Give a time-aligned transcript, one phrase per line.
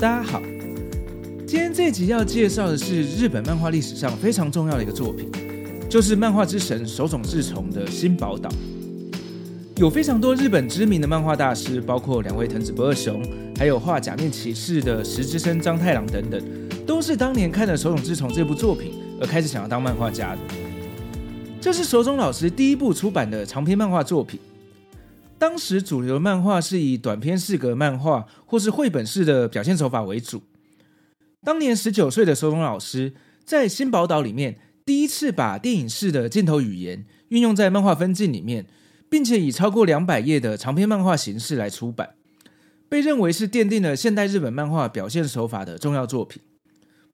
[0.00, 0.40] 大家好，
[1.46, 5.30] 今天这集要介绍的是日本漫画历史上非常重要的一个作品，
[5.90, 8.48] 就是漫画之神手冢治虫的《新宝岛》。
[9.76, 13.22] 有非常多日本知名的漫画大师，包括两位藤子不二雄，
[13.58, 16.42] 还有画假面骑士的石之森章太郎等等，
[16.86, 20.38] 都是当年看了手冢治虫这部作品而开始想要当漫画家的。
[21.60, 24.40] 这是手冢老师第一部出版的长篇漫画作品。
[25.40, 30.42] 当时主流漫画是以短篇四格漫画或是绘本式的表现手法为主。
[31.42, 38.66] 当年十九岁的手冢老师在《新宝岛》里面第一次把电影式的镜头语言运用在漫画分镜里面，
[39.08, 42.16] 并且以超过两百页的长篇漫画形式来出版，
[42.90, 46.42] 被认为是奠定了现代日本漫画表现手法的重要作品。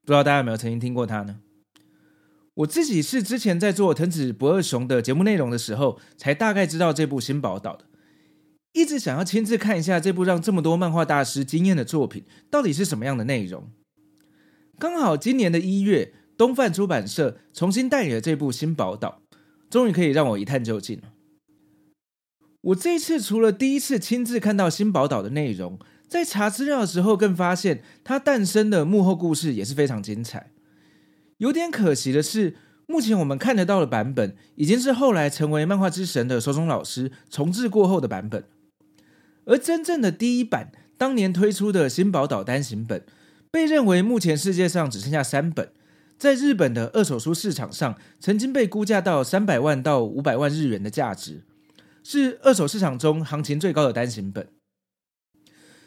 [0.01, 1.37] 不知道大家有没有曾经听过他呢？
[2.55, 7.85] 我自己是之前在做藤子不二雄的节目内容的时候，才大概知道这部《新宝岛》的。
[8.73, 13.69] 一直想要亲自看一下这部让这么多漫画大师惊艳的作品到底是什么样的内容。
[14.77, 19.21] 刚好今年的一月，东贩出版社重新代理了这部《新宝岛》，
[19.69, 21.13] 终于可以让我一探究竟了。
[22.61, 30.51] 我这一次除了第一次亲自看到《新宝岛》的内容，在查资料的时候更发现它诞生的幕后故事也是非常精彩。
[31.37, 38.43] 有点可惜的是，目前我们看得到的版本已经是后来成为漫画之神的手冢老师重制过后的版本。
[39.47, 43.03] 而真正的第一版，当年推出的《新宝岛》单行本，
[43.49, 45.71] 被认为目前世界上只剩下三本，
[46.19, 51.45] 在日本的二手书市场上，曾经被估价到三百万到五百万日元的价值，
[52.03, 54.49] 是二手市场中行情最高的单行本。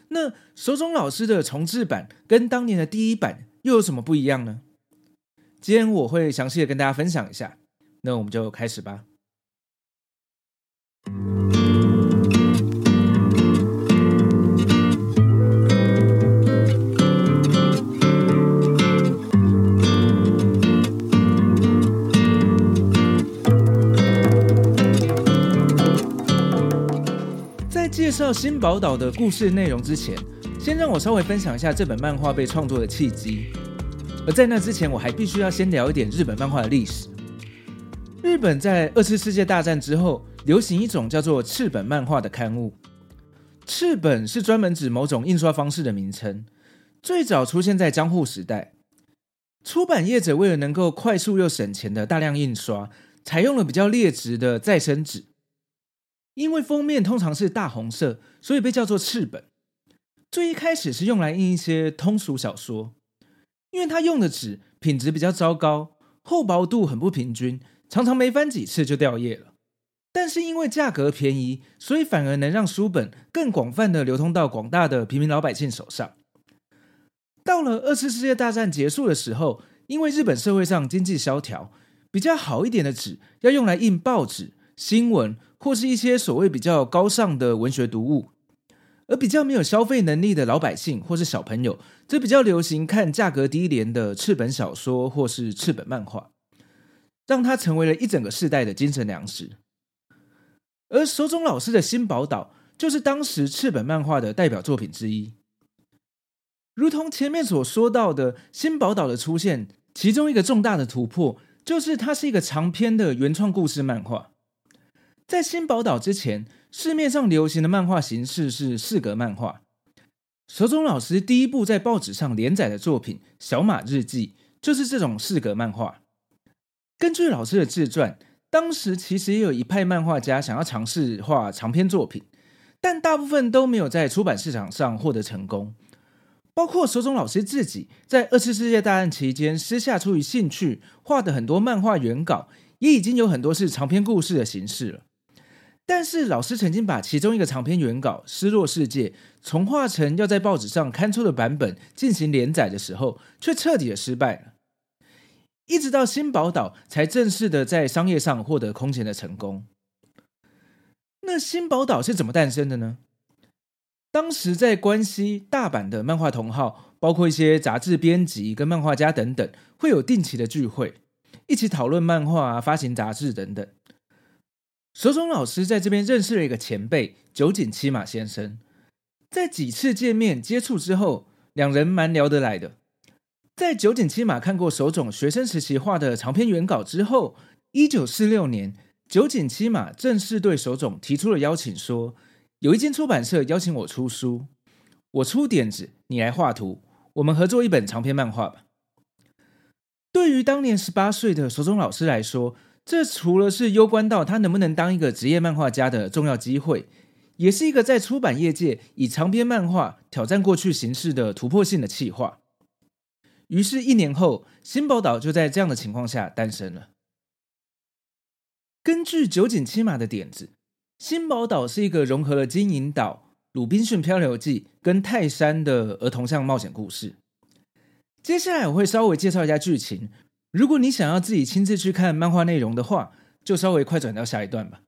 [0.09, 4.61] 那手冢老师的重制版跟当年的第一版又有什么不一样呢？
[5.61, 7.57] 今天我会详细的跟大家分享一下，
[8.01, 9.03] 那我们就开始吧。
[28.11, 30.13] 介绍新宝岛的故事内容之前，
[30.59, 33.53] 先让我稍微分享一下这本漫画被创作的契机。
[34.27, 37.07] 而在那之前，我还必须要先聊一点日本漫画的历史。
[38.21, 42.73] 日本在二次世界大战之后，流行一种叫做赤本漫画的刊物。
[43.65, 46.43] 赤本是专门指某种印刷方式的名称，
[47.01, 48.73] 最早出现在江户时代。
[49.63, 52.89] 出版业者为了能够快速又省钱的大量印刷，
[53.23, 55.30] 采用了比较劣质的再生纸。
[56.33, 59.43] 因为封面通常是大红色，所以被叫做赤本。
[60.31, 62.93] 最一开始是用来印一些通俗小说，
[63.71, 67.59] 因为它用的纸品质比较糟糕，厚薄度很不平均，
[67.89, 69.53] 常常没翻几次就掉页了。
[70.13, 76.13] 但是因为价格便宜，所以反而能让书本更广泛的流通到广大的平民老百姓手上。
[77.43, 81.71] 到了二次世界大战结束的时候，因为日本社会上经济萧条，
[82.11, 85.37] 比较好一点的纸要用来印报纸、新闻。
[85.63, 88.31] 或是一些所谓比较高尚的文学读物，
[89.05, 91.77] 而比较没有消费能力的老百姓或是小朋友，
[92.07, 96.31] 则比较流行看价格低廉的赤本小说或是赤本漫画，
[97.27, 99.57] 让它成为了一整个世代的精神粮食。
[100.89, 105.35] 而手冢老师的《新宝岛》就是当时赤本漫画的代表作品之一。
[106.73, 114.30] 如同前面所说到的，《新宝岛》的出现，其中一个重大的突破，就是它是一个长篇的原创故事漫画。
[115.31, 119.61] 在新宝岛之前，市面上流行的漫画形式是四格漫画。
[120.49, 126.01] 手冢老师第一部在报纸上连载的作品《小马日记》就是这种四格漫画。
[126.97, 128.19] 根据老师的自传，
[128.49, 132.23] 当时其实也有一派漫画家想要尝试画长篇作品，
[132.81, 135.73] 但大部分都没有在出版市场上获得成功。
[136.53, 142.49] 包括手冢老师自己在二次世界大战期间私下出于兴趣画的很多漫画原稿，
[142.79, 145.03] 也已经有很多是长篇故事的形式了。
[145.93, 149.09] 但是老师曾经把其中一个长篇原稿《失落世界》
[149.43, 154.53] 重化成要在报纸上刊出的版本进行连载的时候，却彻底的失败了。
[155.65, 159.65] 一直到《新宝岛》才正式的在商业上获得空前的成功。
[161.23, 162.97] 那《新宝岛》是怎么诞生的呢？
[164.13, 170.93] 当时在关西、大阪的漫画同好，包括一些杂志编辑跟漫画家等等，会有定期的聚会，
[171.47, 173.67] 一起讨论漫画、发行杂志等等。
[174.93, 178.59] 手冢老师在这边认识了一个前辈酒井七马先生，
[179.29, 182.73] 在几次见面接触之后，两人蛮聊得来的。
[183.55, 187.35] 在酒井七马看过手冢学生时期画的长篇原稿之后，
[187.71, 188.73] 一九四六年，
[189.07, 192.15] 酒井七马正式对手冢提出了邀请，说
[192.59, 194.47] 有一间出版社邀请我出书，
[195.11, 196.81] 我出点子，你来画图，
[197.13, 198.65] 我们合作一本长篇漫画吧。
[200.11, 202.55] 对于当年十八岁的手冢老师来说，
[202.91, 206.89] 这除了是攸关到他能不能当一个职业漫画家的重要机会，
[207.37, 212.39] 也是一个在出版业界以长篇漫画挑战过去形式的突破性的企划。
[213.47, 216.89] 于是，一年后，新宝岛就在这样的情况下诞生了。
[218.83, 220.49] 根据酒井七马的点子，
[220.99, 227.13] 新宝岛是一个融合了金银岛、鲁滨逊漂流记跟泰山的儿童向冒险故事。
[228.21, 230.09] 接下来我会稍微介绍一下剧情。
[230.51, 233.13] 如果你想要自己亲自去看漫画内容的话，
[233.43, 234.81] 就稍微快转到下一段吧。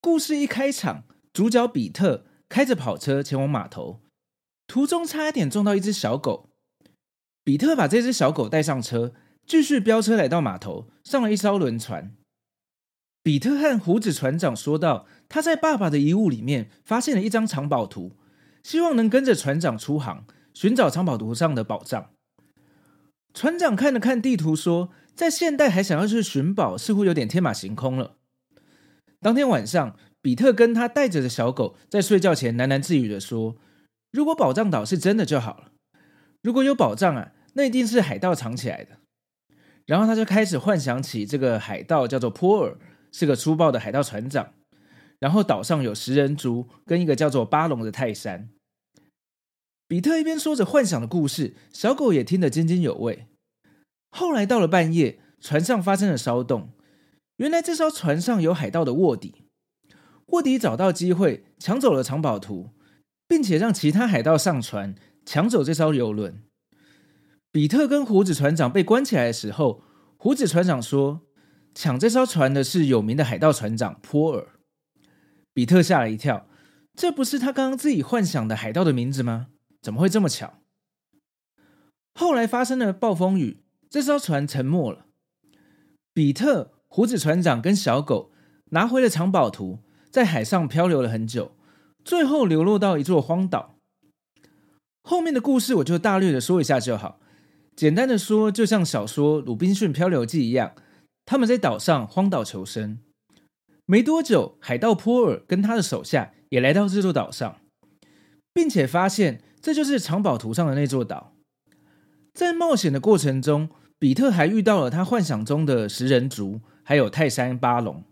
[0.00, 4.00] 故事一开场，主角比特开着跑车前往码头，
[4.66, 6.50] 途中差一点撞到一只小狗。
[7.42, 9.14] 比特把这只小狗带上车，
[9.46, 12.14] 继续飙车来到码头，上了一艘轮船。
[13.22, 18.12] 比特和胡子船长说道：“他在爸爸的遗物里面发现了一张藏宝图，
[18.62, 22.10] 希望能跟着船长出航，寻找藏宝图上的宝藏。”
[23.32, 28.16] 船长看了看地图，说：“在现代还想要去寻宝，似乎有点天马行空了。”
[29.20, 33.56] 当天晚上，比特跟他带着的小狗在睡觉前喃喃自语的说
[34.10, 35.72] ：“如果宝藏岛是真的就好了。”
[36.42, 38.96] 如果有宝藏啊，那一定是海盗藏起来的。
[39.86, 42.78] 然后他就开始幻想起这个海盗叫做波尔，
[43.12, 44.54] 是个粗暴的海盗船长。
[45.18, 48.48] 然后岛上有食人族跟一个叫做巴龙的泰山。
[49.90, 53.26] 比特一边说着幻想的故事，小狗也听得津津有味。
[54.12, 56.70] 后来到了半夜，船上发生了骚动。
[57.38, 59.46] 原来这艘船上有海盗的卧底，
[60.26, 62.70] 卧底找到机会抢走了藏宝图，
[63.26, 64.94] 并且让其他海盗上船。
[65.26, 66.40] 抢走这艘游轮，
[67.50, 69.82] 比特跟胡子船长被关起来的时候，
[70.16, 71.22] 胡子船长说
[71.74, 74.50] ：“抢这艘船的是有名的海盗船长波尔。”
[75.52, 76.46] 比特吓了一跳，
[76.94, 79.48] 这不是他刚刚自己幻想的海盗的名字吗？
[79.82, 80.54] 怎么会这么巧？
[82.14, 85.06] 后来发生了暴风雨，这艘船沉没了。
[86.12, 88.32] 比特、胡子船长跟小狗
[88.70, 89.78] 拿回了藏宝图，
[90.10, 91.52] 在海上漂流了很久，
[92.04, 93.76] 最后流落到一座荒岛。
[95.02, 97.20] 后面的故事我就大略的说一下就好。
[97.74, 100.74] 简单的说，就像小说《鲁滨逊漂流记》一样，
[101.24, 102.98] 他们在岛上荒岛求生。
[103.86, 107.60] 没多久，海盗波尔跟他的手下也来到这座岛上，
[108.52, 111.34] 并且发现这就是藏宝图上的那座岛。
[112.32, 113.68] 在冒险的过程中，
[113.98, 118.04] 比特还遇到了他幻想中的食人族，还有泰山巴龙。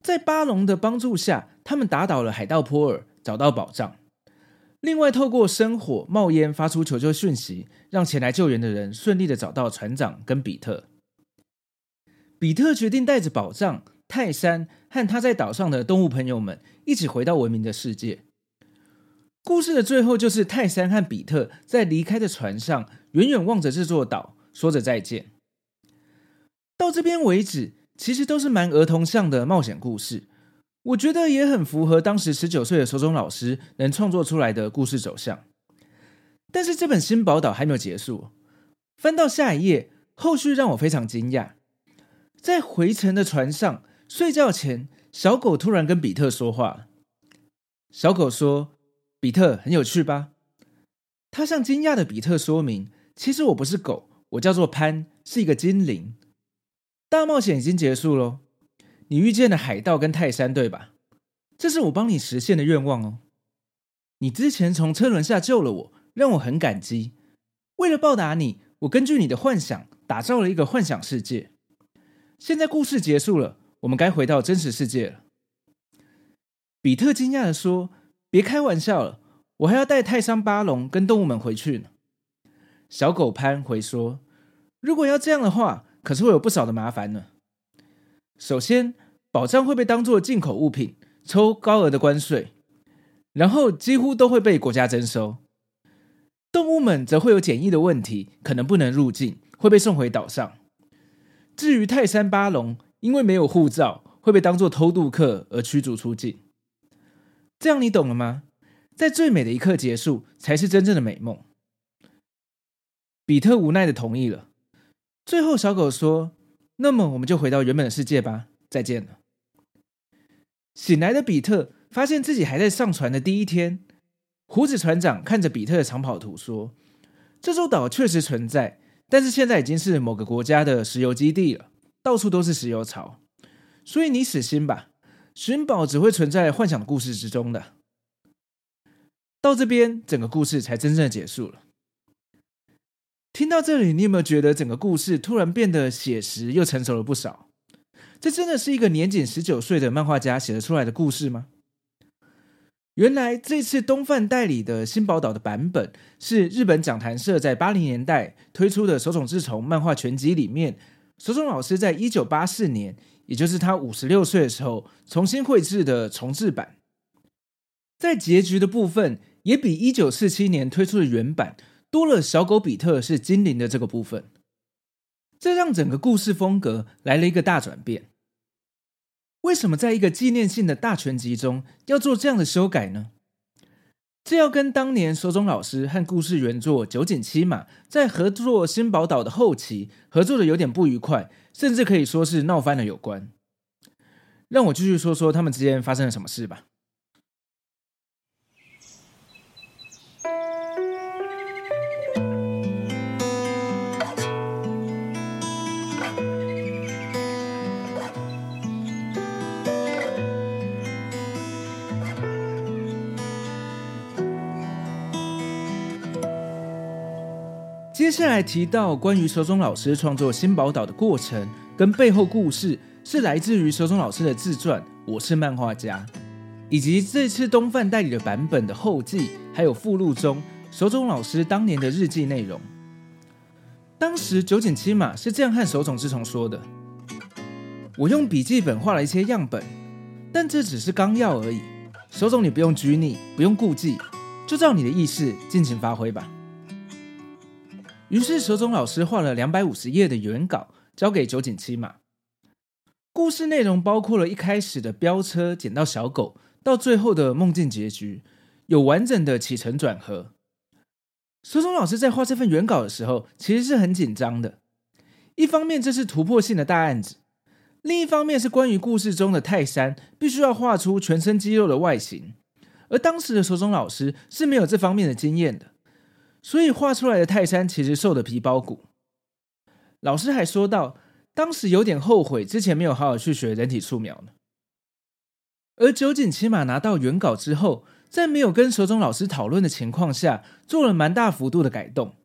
[0.00, 3.96] 在巴龙的帮助下，他们打倒了海盗波尔，找到宝藏。
[4.80, 10.88] 另外，透过生火冒烟发出求救讯息，让前来救援的人顺利的找到船长跟比特。
[12.40, 18.24] 比特决定带着宝藏、泰山和他在岛上的动物朋友们一起回到文明的世界。
[19.44, 25.32] 故事的最后，就是泰山和比特在离开的船上，远远望着这座岛，说着再见。
[26.78, 30.24] 到这边为止，其实都是蛮儿童向的冒险故事。
[30.82, 35.44] 我觉得也很符合当时十九岁的手冢老师能创作出来的故事走向。
[36.52, 38.28] 但是这本新宝岛还没有结束，
[38.96, 41.52] 翻到下一页，后续让我非常惊讶。
[42.40, 46.86] 在回程的船上，睡觉前，小狗突然跟比特说话。
[47.90, 48.71] 小狗说
[49.22, 50.32] ：“比特，很有趣吧？”
[51.30, 56.16] 他向惊讶的比特说明：“其实我不是狗，我叫做潘，是一个精灵。
[57.08, 58.40] 大冒险已经结束喽。”
[59.06, 60.94] 你遇见了海盗跟泰山，对吧？
[61.56, 63.18] 这是我帮你实现的愿望哦。
[64.18, 67.12] 你之前从车轮下救了我，让我很感激。
[67.76, 71.52] 为了报答你，我根据你的幻想打造了一个幻想世界。
[72.38, 75.24] 现在故事结束了，我们该回到真实世界了。
[76.80, 77.90] 比特惊讶地说
[78.32, 79.20] ：“别开玩笑了，
[79.58, 81.90] 我还要带泰山巴龙跟动物们回去呢。”
[82.90, 84.18] 小狗潘回说
[84.82, 87.26] ：“如果要这样的话，可是会有不少的麻烦呢。
[88.36, 88.94] 首先。”
[89.32, 92.52] 宝藏会被当作进口物品，抽高额的关税，
[93.32, 95.38] 然后几乎都会被国家征收。
[96.52, 100.52] 动物们则会有检疫的问题，可能不能入境，会被送回岛上。
[101.56, 106.40] 至于泰山巴龙，因为没有护照，会被当作偷渡客而驱逐出境。
[107.62, 108.42] 这样你懂了吗？
[108.96, 111.44] 在最美的一刻结束，才是真正的美梦。
[113.24, 114.48] 比特无奈的同意了。
[115.24, 116.32] 最后，小狗说
[116.78, 118.48] ：“那么，我们就回到原本的世界吧。
[118.68, 119.20] 再见了。”
[120.74, 123.84] 醒来的比特发现自己还在上船的第一天。
[124.48, 126.74] 胡子船长看着比特的长跑图说
[127.40, 131.70] ：“这座岛确实存在，但是现在已经是某个国家的石油基地了，
[132.02, 133.20] 到处都是石油槽。
[133.84, 134.88] 所以你死心吧，
[135.34, 137.74] 寻宝只会存在幻想的故事之中的。”
[139.42, 141.62] 到这边，整个故事才真正的结束了。
[143.32, 147.48] 听到这里，你有没有觉得整个故事突然变得写实又成熟了不少？
[148.20, 151.46] 这真的是一个年仅十九岁的漫画家写得出来的故事吗？
[152.94, 160.78] 原来这次东贩代理的新宝岛的版本是日本讲谈社在八零年代推出的手冢治虫漫画全集里面，
[161.18, 162.94] 手冢老师在一九八四年，
[163.26, 166.76] 也就是他五十六岁的时候重新绘制的重制版。
[167.98, 171.56] 在结局的部分，也比一九四七年推出的原版
[171.88, 174.28] 多了小狗比特是精灵的这个部分，
[175.38, 178.10] 这让整个故事风格来了一个大转变。
[179.42, 183.11] 为什么在一个纪念性的大全集中要做这样的修改呢？
[184.24, 193.28] 这要跟当年手中老师和故事原作酒井七马在合作新宝岛的后期合作的有点不愉快，甚至可以说是闹翻了有关。
[194.48, 196.66] 让我继续说说他们之间发生了什么事吧。
[218.12, 226.04] 接下来提到关于手冢老师创作新宝岛的过程跟背后故事，是来自于手冢老师的自传《我是漫画家》，
[226.68, 232.60] 以及这次东贩代理的版本的后记，还有附录中手冢老师当年的日记内容。
[233.98, 236.60] 当时酒井七马是这样和手冢治虫说的
[237.96, 239.64] ：“我用笔记本画了一些样本，
[240.30, 241.62] 但这只是纲要而已。
[242.10, 243.96] 手冢，你不用拘泥，不用顾忌，
[244.46, 246.28] 就照你的意思尽情发挥吧。”
[248.12, 251.94] 于是，手塚老师画了两百五十页的原稿，交给酒井七马。
[253.10, 258.22] 故事内容包括了一开始的飙车捡到小狗，到最后的梦境结局，
[258.66, 260.32] 有完整的起承转合。
[261.42, 264.58] 手总老师在画这份原稿的时候，其实是很紧张的。
[265.36, 267.14] 一方面，这是突破性的大案子；
[267.80, 272.34] 另一方面，是关于故事中的泰山必须要画出全身肌肉的外形，
[272.90, 275.71] 而当时的手总老师是没有这方面的经验的。
[276.42, 278.86] 所以画出来的泰山其实瘦的皮包骨。
[280.00, 280.96] 老师还说到，
[281.32, 284.32] 当时有点后悔之前没有好好去学人体素描呢。
[285.76, 292.16] 而酒井起码拿到原稿之后，在没有跟手塚老师讨论的情况下，做了蛮大幅度的改动。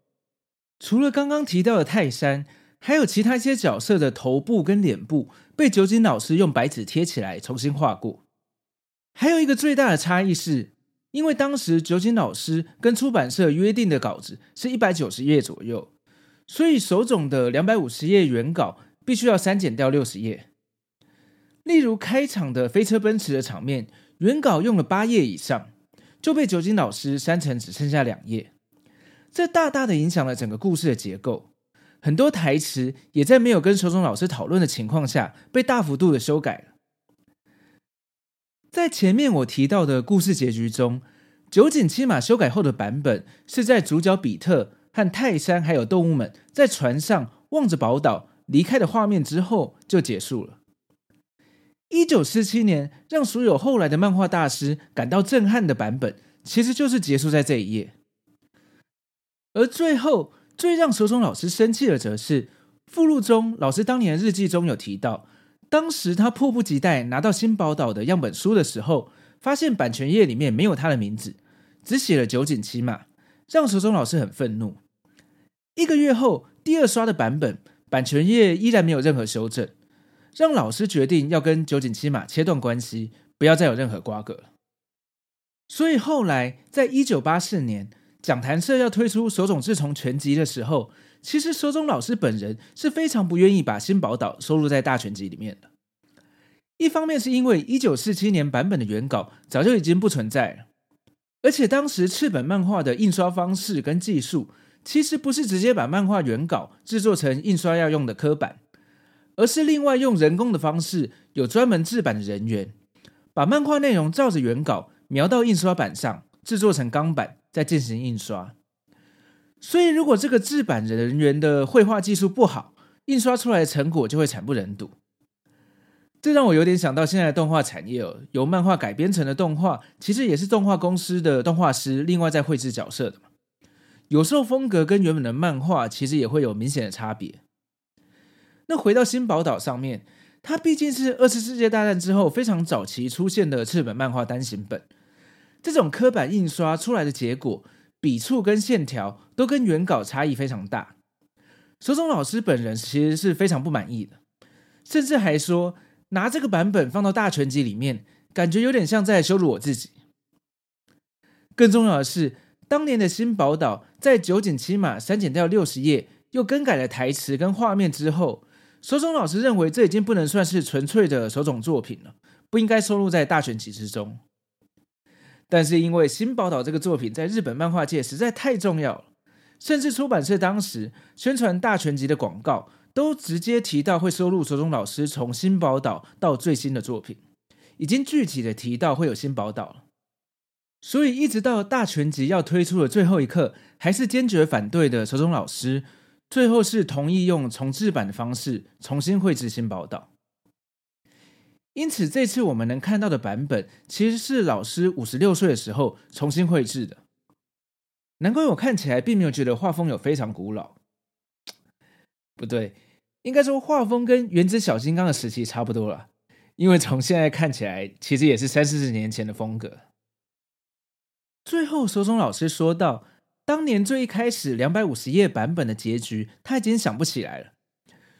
[0.80, 2.46] 除了刚刚提到的泰山，
[2.80, 8.24] 还有其他一些角色的头部跟脸部被酒井老师用白纸贴起来重新画过。
[9.14, 10.77] 还有一个最大的差异是。
[11.12, 15.94] 因为当时酒井老师跟出版社约定的稿子是一百九十页左右，
[16.46, 20.50] 所以手冢的两百五十页原稿必须要删减掉六十页。
[21.64, 23.88] 例如开场的飞车奔驰的场面，
[24.20, 25.70] 原稿用了八页以上，
[26.22, 28.54] 就被酒井老师删成只剩下两页。
[29.32, 31.52] 这大大的影响了整个故事的结构，
[32.02, 36.77] 很多台词也在没有跟手塚老师讨论的情况下被大幅度的修改了。
[38.78, 41.02] 在前面我提到的故事结局中，
[41.50, 50.60] 酒井七马修改后的版本是在主角比特和泰山还有动物们在船上望着宝岛离开的画面之后就结束了。
[51.90, 57.96] 一九四七年让所有后来的漫画大师感到震撼的版本，其实就是结束在这一页。
[59.54, 62.52] 而最后最让手冢老师生气的，则是
[62.86, 65.28] 附录中老师当年日记中有提到。
[65.70, 71.36] 当时他迫不及待拿到新宝岛的样本书的时候，发现版权页里面没有他的名字，
[71.84, 73.08] 只写了酒井七马，
[73.52, 74.78] 让手塚老师很愤怒。
[75.76, 77.60] 一个月后，第二刷的版本
[77.90, 79.68] 版权页依然没有任何修正，
[80.36, 84.46] 让老师决定要跟酒井七马切断关系，不要再有任何瓜葛。
[85.68, 87.90] 所以后来，在一九八四年，
[88.22, 90.92] 讲谈社要推出手冢治虫全集的时候。
[91.22, 95.70] 其实，手塚老师本人是非常不愿意把新宝岛收录在大全集里面的。
[96.78, 100.66] 一方面是因为一九四七年版本的原稿早就已经不存在了，
[101.42, 104.50] 而且当时赤本漫画的印刷方式跟技术，
[104.86, 108.60] 其实不是直接把漫画原稿制作成印刷要用的刻板，
[109.36, 112.72] 而是另外用人工的方式，有专门制版的人员，
[113.34, 118.54] 把漫画内容照着原稿描到印刷板上，制作成钢板，再进行印刷。
[119.60, 122.74] 所以，如果这个制版人员的绘画技术不好，
[123.06, 124.92] 印刷出来的成果就会惨不忍睹。
[126.22, 133.30] 这让我有点想到现在的动画产业哦，由漫画改编成的动画，其实也是动画公司的动画师另外在绘制角色的嘛。
[134.08, 137.42] 有时候风格跟原本的漫画其实也会有明显的差别。
[138.68, 140.06] 那回到新宝岛上面，
[140.42, 144.82] 它毕竟是二次世界大战之后非常早期出现的赤本漫画单行本，
[145.62, 147.64] 这种刻板印刷出来的结果，
[148.00, 150.96] 笔触跟线条都跟原稿差异非常大。
[151.80, 154.18] 手冢老师本人其实是非常不满意的，
[154.84, 155.75] 甚至还说
[156.10, 159.92] 拿这个版本放到大全集里面，感觉有点像在羞辱我自己。
[161.56, 162.36] 更重要的是，
[162.68, 168.44] 当年的新宝岛在酒井七马删减掉六十页，又更改了台词跟画面之后，
[168.82, 172.16] 手冢老师认为这已经不能算是纯粹的手冢作品了，
[172.50, 174.20] 不应该收录在大全集之中。
[175.50, 179.04] 但是因为新宝岛这个作品在日本漫画界实在太重要了。
[179.60, 187.18] 甚至出版社当时宣传大全集的广告，都直接提到会收录手中老师从新宝岛到最新的作品，
[187.77, 189.84] 已经具体的提到会有新宝岛了。
[190.82, 195.84] 所以一直到大全集要推出的最后一刻，还是坚决反对的手中老师，
[196.30, 200.12] 最后是同意用重制版的方式重新绘制新宝岛。
[201.78, 206.98] 因此这次我们能看到的版本，其实是老师五十六岁的时候重新绘制的。
[208.18, 210.78] 难怪我看起来并没有觉得画风有非常古老，
[212.36, 212.74] 不对，
[213.22, 216.08] 应该说画风跟原子小金刚的时期差不多了，
[216.56, 219.82] 因为从现在看起来，其实也是三四十年前的风格。
[221.46, 223.06] 最后，手塚老师说到，
[223.46, 227.54] 当年最一开始两百五十页版本的结局，他已经想不起来了，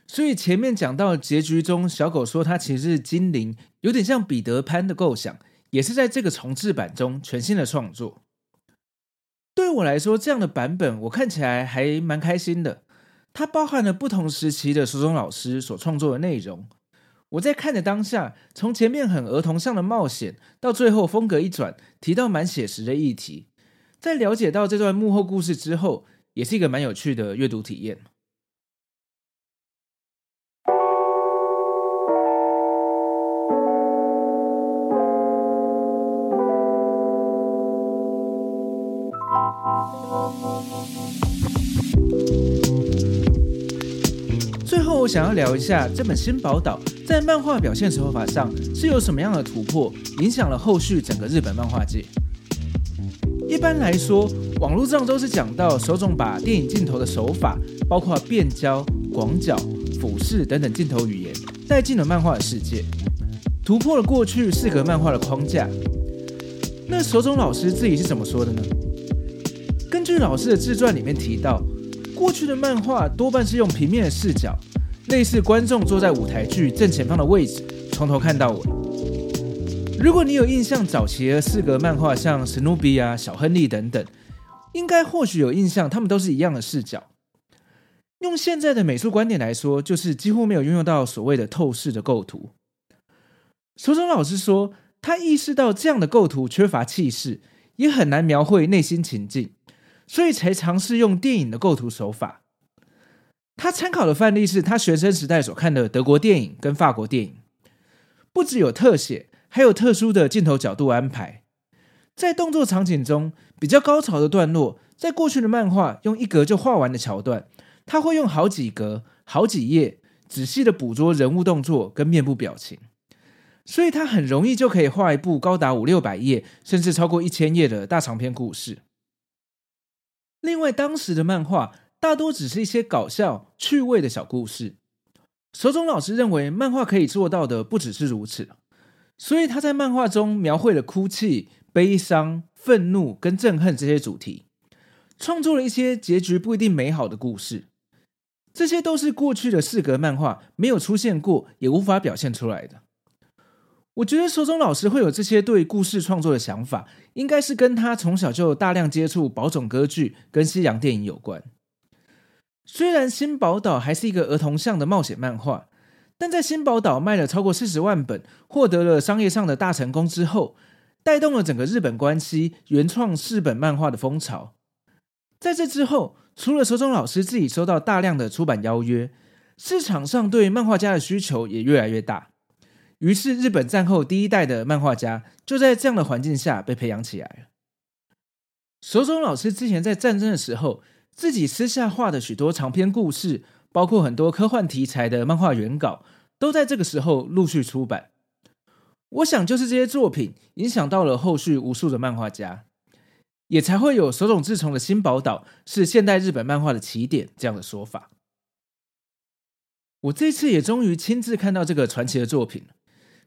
[0.08, 5.38] 所以前面讲到结局中，小狗说它其实是精灵，有点像彼得潘的构想，
[5.72, 8.22] 也是在这个重制版中全新的创作。
[9.54, 12.84] 对我来说，这样的版本我看起来还蛮开心的。
[13.34, 16.68] 它包含了不同时期的手塚老师所创作的内容。
[17.30, 23.48] 我在看的当下，从前面很儿童向的冒险，到最后风格一转，提到蛮写实的议题。
[24.00, 27.98] 在了解到这段幕后故事之后，也是一个蛮有趣的阅读体验。
[44.66, 52.04] 最后，我想要聊一下这本《新宝岛》在漫画表现手法上是有什么样的突破，影响了后续整个日本漫画界。
[53.48, 59.56] 一般来说，网络上都是讲到手冢把电影镜头的手法，包括变焦、广角、
[60.02, 61.34] 俯视等等镜头语言，
[61.68, 62.84] 带进了漫画的世界，
[63.64, 65.68] 突破了过去四格漫画的框架。
[66.88, 68.62] 那手冢老师自己是怎么说的呢？
[70.20, 71.62] 老师的自传里面提到，
[72.16, 74.58] 过去的漫画多半是用平面的视角，
[75.08, 78.62] 类似观众坐在舞台剧正前方的位置，从头看到尾。
[80.00, 84.06] 如果你有印象，早期的四格漫画像史努比啊、小亨利等等，
[84.74, 87.04] 应该或许有印象，他们都是一样的视角。
[88.20, 92.52] 用现在的美术观点来说，就是几乎没有运用到所谓的透视的构图。
[93.76, 97.42] 手塚老师说，他意识到这样的构图缺乏气势，
[97.76, 99.52] 也很难描绘内心情境。
[100.08, 102.42] 所以才尝试用电影的构图手法。
[103.56, 107.36] 他参考的范例是他学生时代所看的德国电影跟法国电影，
[108.32, 111.44] 不只有特写，还有特殊的镜头角度安排。
[112.16, 117.48] 在动作场景中，比较高潮的段落，在过去的漫画用一格就画完的桥段，
[117.86, 122.78] 他会用好几格、好几页，仔细的捕捉人物动作跟面部表情，
[123.66, 128.80] 所以他很容易就可以画一部高达五六百页，甚至超过一千页的大长篇故事。
[130.42, 134.76] 另外，当时的漫画大多只是一些搞笑、趣味的小故事。
[135.54, 138.50] 手冢老师认为，漫画可以做到的不只是如此，
[139.18, 144.46] 所以他在漫画中描绘了哭泣、悲伤、愤怒跟憎恨这些主题，
[145.18, 147.66] 创作了一些结局不一定美好的故事。
[148.54, 152.82] 这些都是过去的四格漫画没有出现过，也无法表现出来的。
[153.98, 161.44] 我觉得手塚老师会有这些对故事创作的想法，应该是跟他从小就大量接触宝冢歌剧跟西洋电影有关。
[162.64, 165.68] 虽然新宝岛还是一个儿童向的冒险漫画，
[166.18, 170.56] 但在新宝岛卖了超过四十万本，获得了商业上的大成功之后，
[171.02, 174.54] 带动了整个日本关西原创日本漫画的风潮。
[175.40, 179.10] 在这之后，除了手塚老师自己收到大量的出版邀约，
[179.58, 182.30] 市场上对漫画家的需求也越来越大。
[183.00, 187.48] 于是日本战后第一代的漫画家就在这样的环境下被培养起来了。
[188.82, 190.82] 手冢老师之前在战争的时候，
[191.12, 196.06] 自己私下画的许多长篇故事，包括很多科幻题材的漫画原稿，
[196.40, 198.12] 都在这个时候陆续出版。
[199.10, 202.66] 我想，就是这些作品影响到了后续无数的漫画家，
[203.48, 208.12] 也才会有手冢治虫的新宝岛是现代日本漫画的起点这样的说法。
[210.02, 212.66] 我这次也终于亲自看到这个传奇的作品，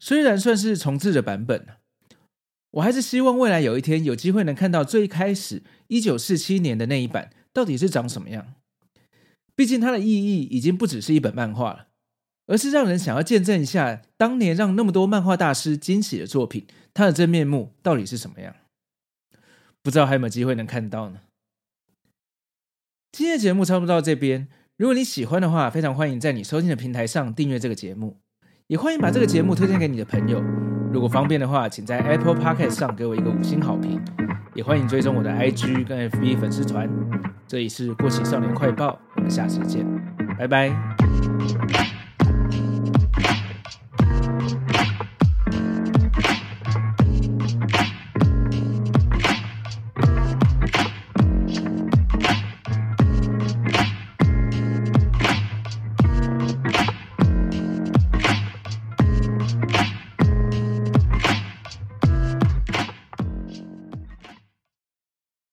[0.01, 1.69] 虽然算是重制的版本，
[2.73, 8.55] 我还是希望未来有一天有机会能看到最开始一九四七年的那一版到底是长什么样。
[9.55, 11.87] 毕竟它的意义已经不只是一本漫画了。
[12.47, 18.57] 而是让人想要见证一下当年让那么多漫画大师惊喜的作品，它的真面目到底是什么样？
[19.83, 21.21] 不知道还有没有机会能看到呢？
[23.13, 28.17] 今天的节目差不多到这边，如果你喜欢的话，非常欢迎在你收听的平台上订阅这个节目，
[28.71, 30.41] 也欢迎把这个节目推荐给你的朋友。
[30.93, 34.01] 如果方便的话，请在 Apple Podcast 上给我一个五星好评，
[34.55, 36.89] 也欢迎追踪我的 IG 跟 FB 粉丝团。
[37.49, 39.85] 这里是过期少年快报，我们下次见，
[40.39, 40.71] 拜拜。